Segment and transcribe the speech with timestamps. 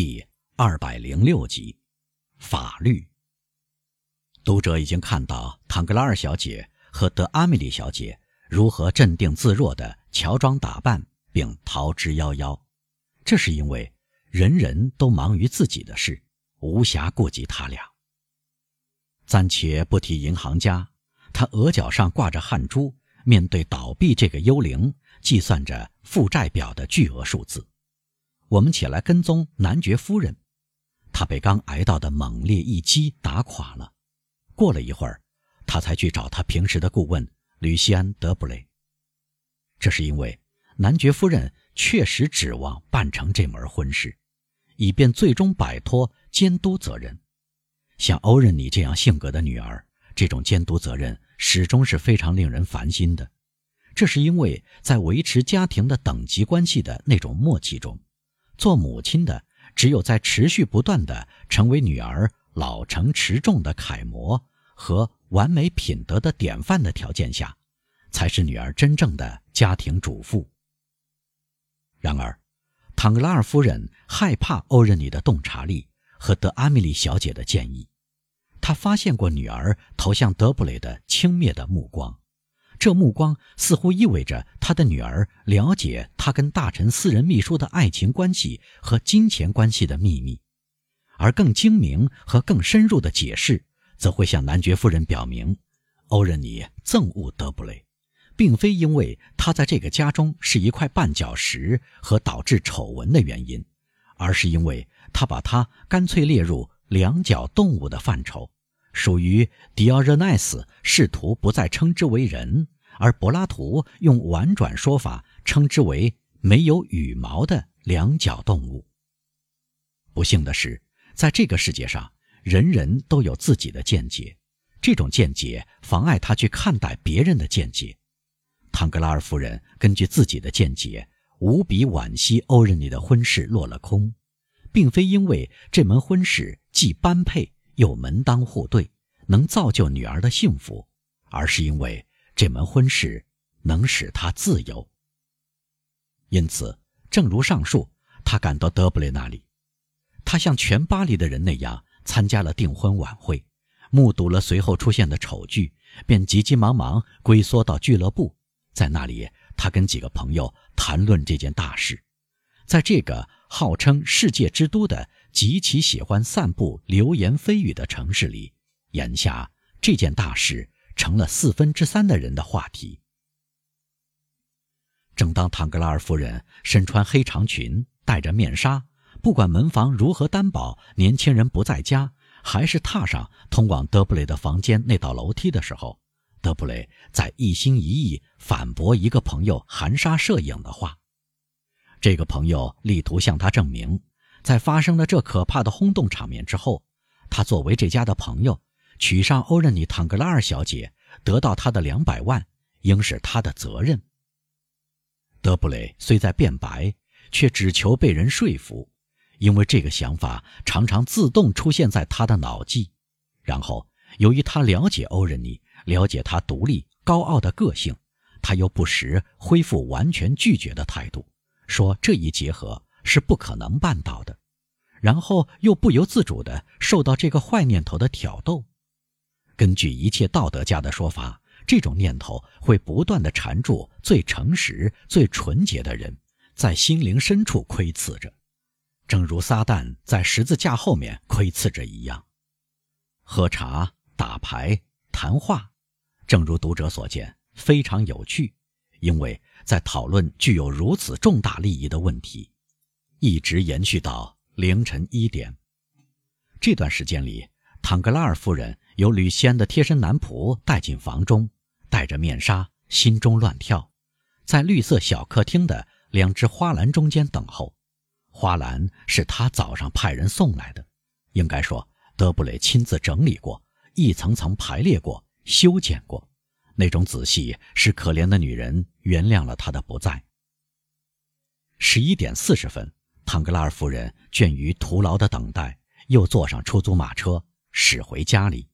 [0.00, 1.76] 第二百零六集，
[2.38, 3.06] 法律。
[4.42, 8.18] 读者已经看到唐格拉尔小姐和德阿米莉小姐
[8.48, 12.58] 如何镇定自若地乔装打扮并逃之夭夭，
[13.26, 13.92] 这是因为
[14.30, 16.22] 人人都忙于自己的事，
[16.60, 17.82] 无暇顾及他俩。
[19.26, 20.88] 暂且不提银行家，
[21.30, 22.96] 他额角上挂着汗珠，
[23.26, 27.66] 面对倒闭这个幽灵，计算着负债表的巨额数字。
[28.50, 30.36] 我们起来跟踪男爵夫人，
[31.12, 33.92] 她被刚挨到的猛烈一击打垮了。
[34.56, 35.22] 过了一会儿，
[35.66, 37.24] 他才去找他平时的顾问
[37.60, 38.66] 吕西安·德布雷。
[39.78, 40.36] 这是因为
[40.74, 44.18] 男爵夫人确实指望办成这门婚事，
[44.74, 47.16] 以便最终摆脱监督责任。
[47.98, 53.30] 像欧仁妮这样性格的女儿，这种监督责任始终是非常令人烦心的。
[53.94, 57.96] 这是因为在维持家庭的等级关系的那种默契中，
[58.60, 59.42] 做母亲的
[59.74, 67.56] 只有在持续不断的成为女儿老成持重的楷模和完美品德的典范的条件下，
[68.10, 70.46] 才是女儿真正的家庭主妇。
[72.00, 72.38] 然而，
[72.94, 77.88] 唐格拉尔夫人害怕欧仁妮的洞察力和德阿米莉小姐的建议。
[78.60, 82.19] 她发现过女儿投向德布雷的轻蔑的目光，
[82.80, 90.40] 这目光似乎意味着他的女儿了解他跟大臣私人秘书的爱情关系和金钱关系的秘密，
[91.18, 93.62] 而更精明和更深入的解释，
[93.98, 95.56] 则会向男爵夫人表明，
[96.08, 97.84] 欧仁妮憎恶德布雷，
[98.34, 103.62] 并非因为他在这个家中是一块绊脚石和导致丑闻的原因，
[104.16, 106.68] 而是因为他把他干脆列入。
[106.90, 108.50] 两脚动物的范畴，
[108.92, 118.86] 属于迪奥热奈斯试图不再称之为人，而柏拉图用婉转说法称之为没有羽毛的两脚动物。
[120.12, 120.80] 不幸的是，
[121.14, 124.36] 在这个世界上，人人都有自己的见解，
[124.80, 127.96] 这种见解妨碍他去看待别人的见解。
[128.72, 131.08] 唐格拉尔夫人根据自己的见解，
[131.38, 134.14] 无比惋惜欧仁妮的婚事落了空。
[134.72, 138.90] 并非因为这门婚事既般配又门当户对，
[139.26, 140.86] 能造就女儿的幸福，
[141.30, 143.24] 而是因为这门婚事
[143.62, 144.86] 能使她自由。
[146.28, 146.78] 因此，
[147.10, 147.90] 正如上述，
[148.22, 149.42] 他赶到德布雷那里，
[150.26, 153.42] 他像全巴黎的人那样参加了订婚晚会，
[153.90, 155.72] 目睹了随后出现的丑剧，
[156.06, 158.36] 便急急忙忙龟缩到俱乐部，
[158.74, 159.26] 在那里，
[159.56, 162.04] 他跟几个朋友谈论这件大事，
[162.66, 163.26] 在这个。
[163.52, 168.52] 号称世界之都的极其喜欢散布流言蜚语的城市里，
[168.92, 173.00] 眼下这件大事成了四分之三的人的话题。
[175.16, 178.86] 正当唐格拉尔夫人身穿黑长裙，戴着面纱，
[179.22, 182.12] 不管门房如何担保年轻人不在家，
[182.42, 186.00] 还是踏上通往德布雷的房间那道楼梯的时候，
[186.40, 190.96] 德布雷在一心一意反驳一个朋友含沙射影的话。
[192.00, 194.00] 这个朋友力图向他证明，
[194.42, 196.82] 在发生了这可怕的轰动场面之后，
[197.28, 198.60] 他作为这家的朋友，
[198.98, 200.92] 娶上欧仁妮·唐格拉尔小姐，
[201.24, 202.46] 得到她的两百万，
[202.80, 204.00] 应是他的责任。
[205.40, 206.94] 德布雷虽在辩白，
[207.30, 208.90] 却只求被人说服，
[209.38, 212.90] 因为这个想法常常自动出现在他的脑际。
[213.42, 213.86] 然后，
[214.18, 217.96] 由于他了解欧仁妮，了解他独立高傲的个性，
[218.42, 221.26] 他又不时恢复完全拒绝的态度。
[221.66, 224.38] 说这一结合是不可能办到的，
[225.00, 228.64] 然后又不由自主地受到这个坏念头的挑逗。
[229.56, 236.16] 根据一切道德家的说法，这种念头会不断地缠住最诚实、最纯洁的人，
[236.54, 238.32] 在心灵深处窥伺着，
[239.06, 242.24] 正如撒旦在十字架后面窥伺着一样。
[243.22, 244.80] 喝茶、打牌、
[245.12, 245.70] 谈话，
[246.26, 248.54] 正如读者所见，非常有趣，
[249.00, 249.40] 因为。
[249.62, 252.49] 在讨论具有如此重大利益的问题，
[253.20, 255.54] 一直延续到凌晨一点。
[256.58, 257.46] 这段时间里，
[257.82, 261.48] 坦格拉尔夫人由吕西安的贴身男仆带进房中，
[261.90, 263.92] 戴着面纱，心中乱跳，
[264.46, 267.76] 在绿色小客厅的两只花篮中间等候。
[268.30, 270.86] 花篮是他早上派人送来的，
[271.32, 273.62] 应该说德布雷亲自整理过，
[273.94, 276.26] 一层层排列过，修剪过。
[276.74, 280.24] 那种仔细使可怜的女人原谅了他的不在。
[281.78, 282.90] 十一点四十分，
[283.32, 285.78] 唐格拉尔夫人倦于徒劳的等待，
[286.08, 288.66] 又坐上出租马车驶回家里。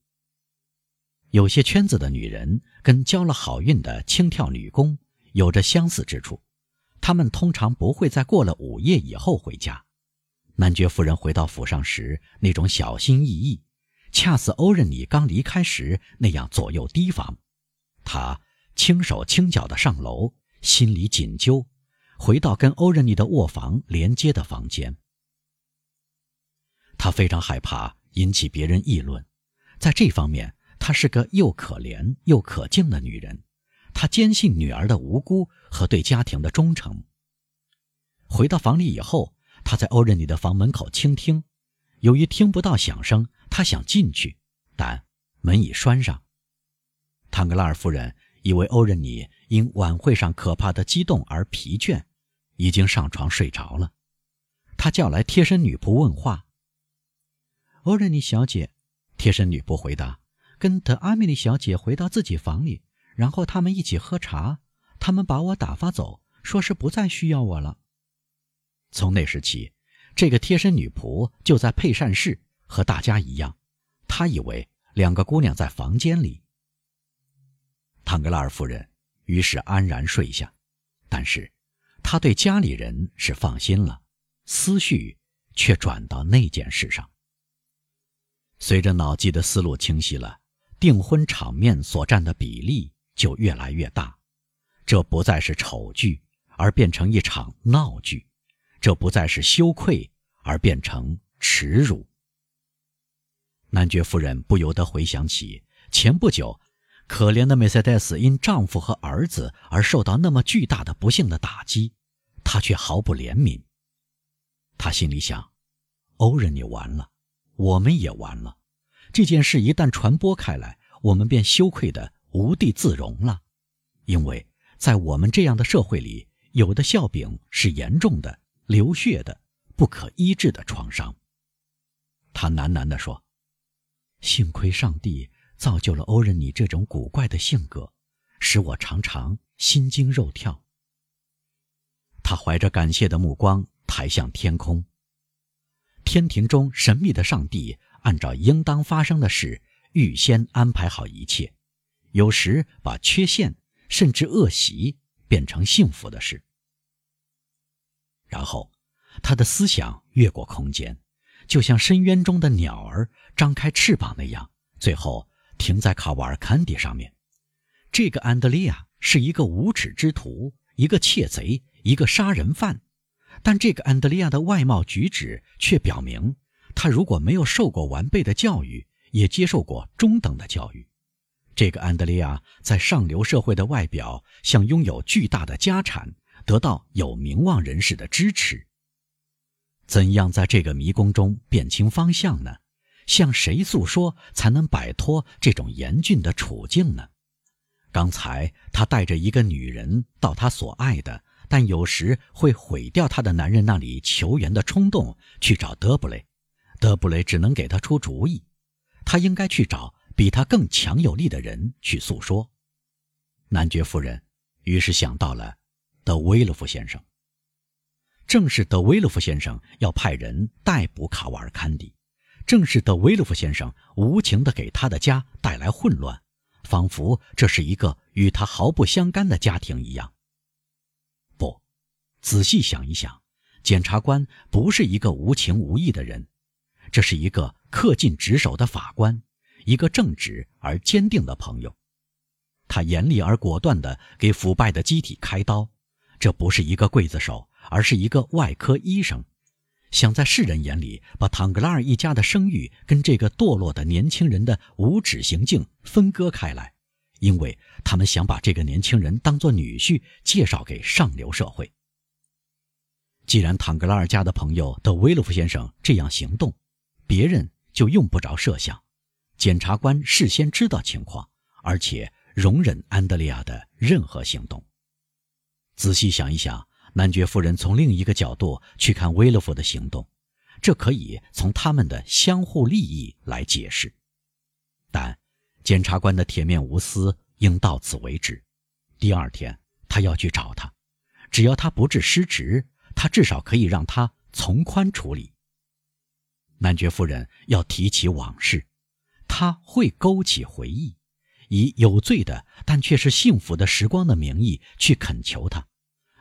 [1.29, 4.97] 有些圈子的女人跟交了好运的轻跳女工
[5.33, 6.41] 有着相似之处，
[6.99, 9.85] 她们通常不会在过了午夜以后回家。
[10.55, 13.61] 男爵夫人回到府上时，那种小心翼翼，
[14.11, 17.37] 恰似欧仁妮刚离开时那样左右提防。
[18.03, 18.41] 她
[18.75, 20.33] 轻手轻脚地上楼，
[20.63, 21.67] 心里紧揪，
[22.17, 24.97] 回到跟欧仁妮的卧房连接的房间。
[26.97, 29.25] 她非常害怕引起别人议论，
[29.79, 33.43] 在这方面，她是个又可怜又可敬的女人。
[33.93, 37.03] 她坚信女儿的无辜和对家庭的忠诚。
[38.25, 39.33] 回到房里以后。
[39.63, 41.43] 他在欧仁妮的房门口倾听，
[41.99, 44.37] 由于听不到响声，他想进去，
[44.77, 45.03] 但
[45.41, 46.23] 门已拴上。
[47.31, 52.03] 唐格拉尔夫人以为欧仁妮因晚会上可怕的激动而疲倦，
[52.55, 53.93] 已经上床睡着了。
[54.77, 56.45] 他叫来贴身女仆问话。
[57.83, 58.71] 欧仁妮小姐，
[59.17, 60.19] 贴身女仆回答
[60.59, 62.83] ：“跟德阿米莉小姐回到自己房里，
[63.15, 64.59] 然后他们一起喝茶。
[64.99, 67.77] 他们把我打发走，说是不再需要我了。”
[68.91, 69.73] 从那时起，
[70.15, 73.57] 这个贴身女仆就在配膳室，和大家一样。
[74.07, 76.41] 他以为两个姑娘在房间里。
[78.03, 78.89] 唐格拉尔夫人
[79.27, 80.51] 于是安然睡下，
[81.07, 81.49] 但是
[82.01, 84.01] 他对家里人是放心了，
[84.45, 85.17] 思绪
[85.53, 87.09] 却转到那件事上。
[88.59, 90.39] 随着脑际的思路清晰了，
[90.79, 94.17] 订婚场面所占的比例就越来越大，
[94.85, 96.21] 这不再是丑剧，
[96.57, 98.25] 而变成一场闹剧。
[98.79, 100.09] 这不再是羞愧，
[100.43, 102.07] 而变成耻辱。
[103.69, 106.57] 男爵夫人不由得回想起前不久，
[107.07, 111.93] 可怜的梅赛德斯因丈夫和儿子而受到那么巨大的不幸的打击，
[112.43, 113.63] 她却毫不怜悯。
[114.77, 115.51] 她心里想：
[116.17, 117.09] 欧仁，你完了，
[117.55, 118.57] 我们也完了。
[119.13, 123.41] 这件事一旦传播开来，我们便羞愧的无地自容了，
[124.05, 124.45] 因为
[124.77, 128.39] 在我们这样的社会里，有的笑柄是严重的。
[128.67, 129.39] 流血的、
[129.77, 131.15] 不可医治的创伤。
[132.33, 133.23] 他喃喃地说
[134.19, 137.91] ：“幸亏上帝造就了欧仁尼这种古怪的性格，
[138.39, 140.63] 使我常常心惊肉跳。”
[142.23, 144.85] 他怀着感谢的目光抬向天空。
[146.03, 149.61] 天庭中神秘的上帝按照应当发生的事
[149.91, 151.53] 预先安排好一切，
[152.11, 153.55] 有时把缺陷
[153.89, 156.43] 甚至恶习变成幸福的事。
[158.25, 158.71] 然后，
[159.21, 160.97] 他的思想越过空间，
[161.47, 165.26] 就像深渊中的鸟儿张开翅膀那样，最后
[165.57, 167.13] 停在卡瓦尔坎迪上面。
[167.91, 172.81] 这个安德利亚是一个无耻之徒，一个窃贼，一个杀人犯。
[173.43, 176.35] 但这个安德利亚的外貌举止却表明，
[176.75, 180.87] 他如果没有受过完备的教育，也接受过中等的教育。
[181.55, 186.15] 这个安德利亚在上流社会的外表，像拥有巨大的家产。
[186.45, 188.67] 得到有名望人士的支持。
[189.85, 192.55] 怎样在这个迷宫中辨清方向呢？
[193.07, 197.09] 向谁诉说才能摆脱这种严峻的处境呢？
[197.91, 206.23] 刚才他带着一个女人到他所爱的，但有时会毁掉他的男人那里求援的冲动，去找德布雷。
[206.79, 208.43] 德布雷只能给他出主意，
[209.03, 212.51] 他应该去找比他更强有力的人去诉说。
[213.49, 214.21] 男爵夫人
[214.61, 215.57] 于是想到了。
[216.03, 217.03] 德威勒夫先生，
[218.25, 221.93] 正是德威勒夫先生要派人逮捕卡瓦尔坎迪，
[222.47, 226.23] 正是德威勒夫先生无情地给他的家带来混乱，
[226.63, 230.13] 仿佛这是一个与他毫不相干的家庭一样。
[231.37, 231.61] 不，
[232.21, 233.21] 仔细想一想，
[233.63, 236.25] 检察官不是一个无情无义的人，
[236.89, 239.21] 这是一个恪尽职守的法官，
[239.65, 241.75] 一个正直而坚定的朋友，
[242.69, 245.69] 他严厉而果断地给腐败的机体开刀。
[246.17, 249.21] 这不是一个刽子手，而是一个外科医生，
[249.91, 256.73] 想在世人眼里把唐格拉尔一家的声誉跟这个堕落的年轻人的无耻行径分割开来，
[257.19, 261.71] 因为他们想把这个年轻人当作女婿介绍给上流社会。
[263.25, 266.53] 既然唐格拉尔家的朋友德威洛夫先生这样行动，
[267.05, 268.81] 别人就用不着设想，
[269.37, 271.29] 检察官事先知道情况，
[271.63, 274.63] 而且容忍安德烈亚的任何行动。
[275.75, 276.67] 仔细想一想，
[276.97, 280.09] 男爵夫人从另一个角度去看威勒夫的行动，
[280.63, 283.93] 这可以从他们的相互利益来解释。
[284.91, 285.15] 但
[285.63, 288.43] 检察官的铁面无私应到此为止。
[288.97, 290.73] 第二天他要去找他，
[291.29, 295.35] 只要他不致失职，他至少可以让他从宽处理。
[296.57, 298.65] 男爵夫人要提起往事，
[299.27, 300.97] 他会勾起回忆。
[301.49, 305.67] 以有罪的但却是幸福的时光的名义去恳求他，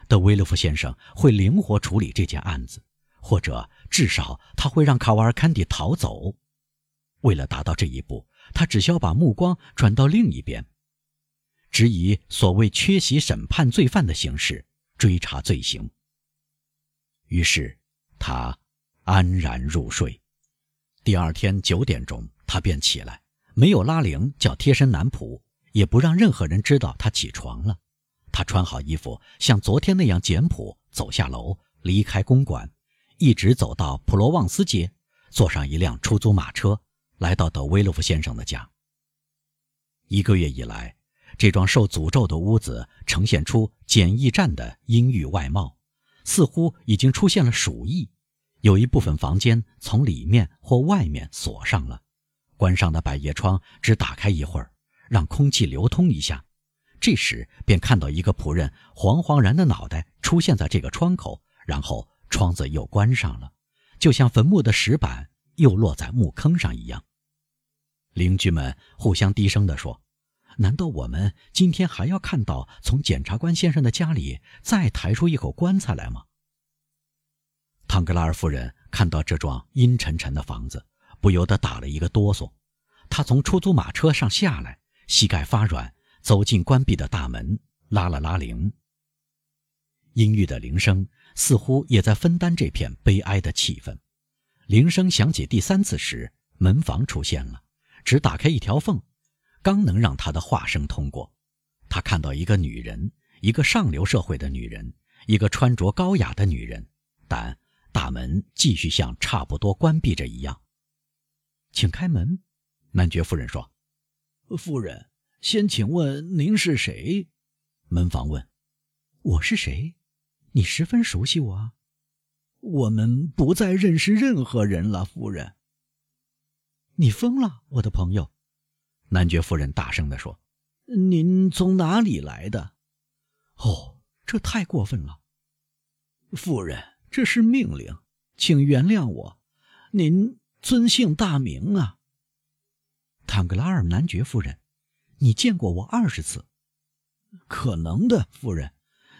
[0.08, 2.82] 德威勒夫先生会灵活处理这件案子，
[3.20, 6.34] 或者至少他会让卡瓦尔坎蒂逃走。
[7.22, 10.64] 为了达到这一步，他只需要把目光转到另一边，
[11.70, 14.64] 只以所谓缺席审判罪犯的形式
[14.96, 15.90] 追查罪行。
[17.26, 17.76] 于是
[18.18, 18.56] 他
[19.02, 20.20] 安然入睡。
[21.02, 23.22] 第二天九点钟，他便起来，
[23.54, 25.40] 没有拉铃叫贴身男仆，
[25.72, 27.78] 也不让任何人知道他起床了。
[28.36, 32.70] 他穿好衣服，像昨天那样简朴，走下楼，离开公馆，
[33.16, 34.92] 一直走到普罗旺斯街，
[35.30, 36.78] 坐上一辆出租马车，
[37.16, 38.68] 来到德威洛夫先生的家。
[40.08, 40.94] 一个月以来，
[41.38, 45.78] 这幢受诅咒的屋子呈现出简易站的阴郁外貌，
[46.26, 48.10] 似乎已经出现了鼠疫。
[48.60, 52.02] 有一部分房间从里面或外面锁上了，
[52.58, 54.70] 关上的百叶窗只打开一会儿，
[55.08, 56.44] 让空气流通一下。
[57.00, 63.52] 这时便看到一个仆人惶惶然的脑袋出现在这个窗口，然后窗子又关上了，
[63.98, 67.04] 就像坟墓的石板又落在墓坑上一样。
[68.12, 70.00] 邻居们互相低声地说
[70.58, 76.24] ：“难道我们今天还要看到从检察官先生的家里再抬出一口棺材来吗？”
[77.86, 80.86] 唐格拉尔夫人看到这幢阴沉沉的房子，
[81.20, 82.52] 不由得打了一个哆嗦。
[83.08, 85.94] 她从出租马车上下来，膝盖发软。
[86.26, 87.56] 走进关闭的大门，
[87.88, 88.72] 拉了拉铃。
[90.14, 91.06] 阴郁的铃声
[91.36, 93.96] 似乎也在分担这片悲哀的气氛。
[94.66, 97.62] 铃声响起第三次时，门房出现了，
[98.04, 99.00] 只打开一条缝，
[99.62, 101.32] 刚能让他的话声通过。
[101.88, 104.92] 他看到一个女人，一个上流社会的女人，
[105.28, 106.88] 一个穿着高雅的女人，
[107.28, 107.56] 但
[107.92, 110.60] 大门继续像差不多关闭着一样。
[111.70, 112.42] 请开门，
[112.90, 113.70] 男爵夫人说
[114.58, 115.08] ：“夫人。”
[115.40, 117.28] 先请问您是谁？
[117.88, 118.48] 门房问
[119.22, 119.94] ：“我是谁？
[120.52, 121.72] 你十分熟悉我啊。”
[122.60, 125.54] 我们不再认识任何人了，夫人。
[126.96, 128.32] 你疯了，我的朋友！
[129.10, 130.40] 男爵夫人大声地说
[130.86, 132.72] ：“您从哪里来的？”
[133.58, 135.20] 哦，这太过分了，
[136.32, 137.96] 夫人，这是命令，
[138.36, 139.40] 请原谅我。
[139.92, 141.98] 您尊姓大名啊？
[143.26, 144.58] 坦格拉尔男爵夫人。
[145.18, 146.46] 你见过我二十次，
[147.48, 148.72] 可能的，夫人。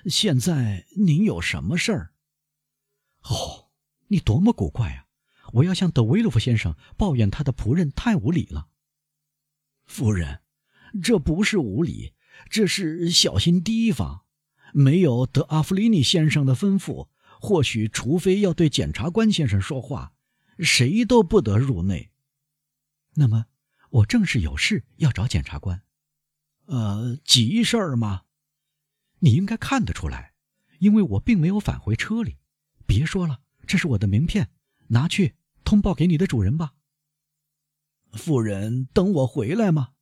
[0.07, 2.12] 现在您有什么事儿？
[3.23, 3.71] 哦，
[4.09, 5.07] 你多么古怪啊！
[5.55, 8.69] 我要向德维洛夫先生抱怨他的仆人太无礼了。
[9.85, 10.43] 夫人，
[11.03, 12.15] 这不是无礼，
[12.50, 14.25] 这是小心提防。
[14.73, 17.09] 没有德阿弗里尼先生的吩咐，
[17.41, 20.12] 或许除非要对检察官先生说话，
[20.59, 22.11] 谁都不得入内。
[23.15, 23.47] 那么，
[23.91, 25.83] 我正是有事要找检察官。
[26.66, 28.25] 呃，急事儿吗？
[29.20, 30.35] 你应该看得出来，
[30.78, 32.37] 因为我并没有返回车里。
[32.87, 34.50] 别说了，这是我的名片，
[34.88, 36.75] 拿去通报给你的主人吧。
[38.12, 39.92] 夫人，等我回来吗？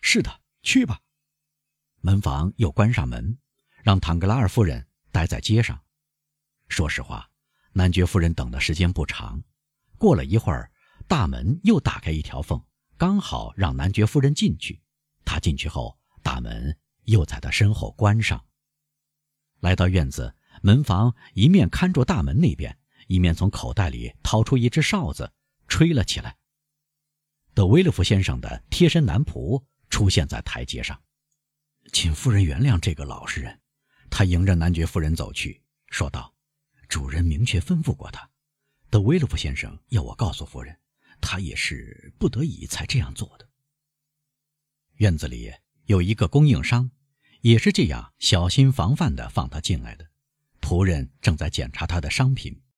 [0.00, 1.00] 是的，去吧。
[2.00, 3.38] 门房又关上门，
[3.82, 5.82] 让唐格拉尔夫人待在街上。
[6.68, 7.30] 说实话，
[7.72, 9.42] 男爵夫人等的时间不长。
[9.98, 10.72] 过了一会儿，
[11.06, 12.64] 大门又打开一条缝，
[12.96, 14.79] 刚好让男爵夫人进去。
[15.30, 18.44] 他进去后，大门又在他身后关上。
[19.60, 25.32] 来到院子，门房一面看着大门那边，一面从口袋里掏出一只哨子，
[25.68, 26.36] 吹了起来。
[27.54, 31.00] 德威勒夫先生的贴身男仆出现在台阶上，
[31.92, 33.56] 请夫人原谅这个老实人。
[34.10, 36.34] 他迎着男爵夫人走去，说道
[36.90, 38.28] ：“主人明确吩咐过他，
[38.90, 40.76] 德威勒夫先生要我告诉夫人，
[41.20, 43.48] 他也是不得已才这样做的。”
[45.00, 45.50] 院子里
[45.86, 46.90] 有一个供应商，
[47.40, 50.04] 也是这样小心防范的放他进来的。
[50.60, 52.60] 仆人正在检查他的商品。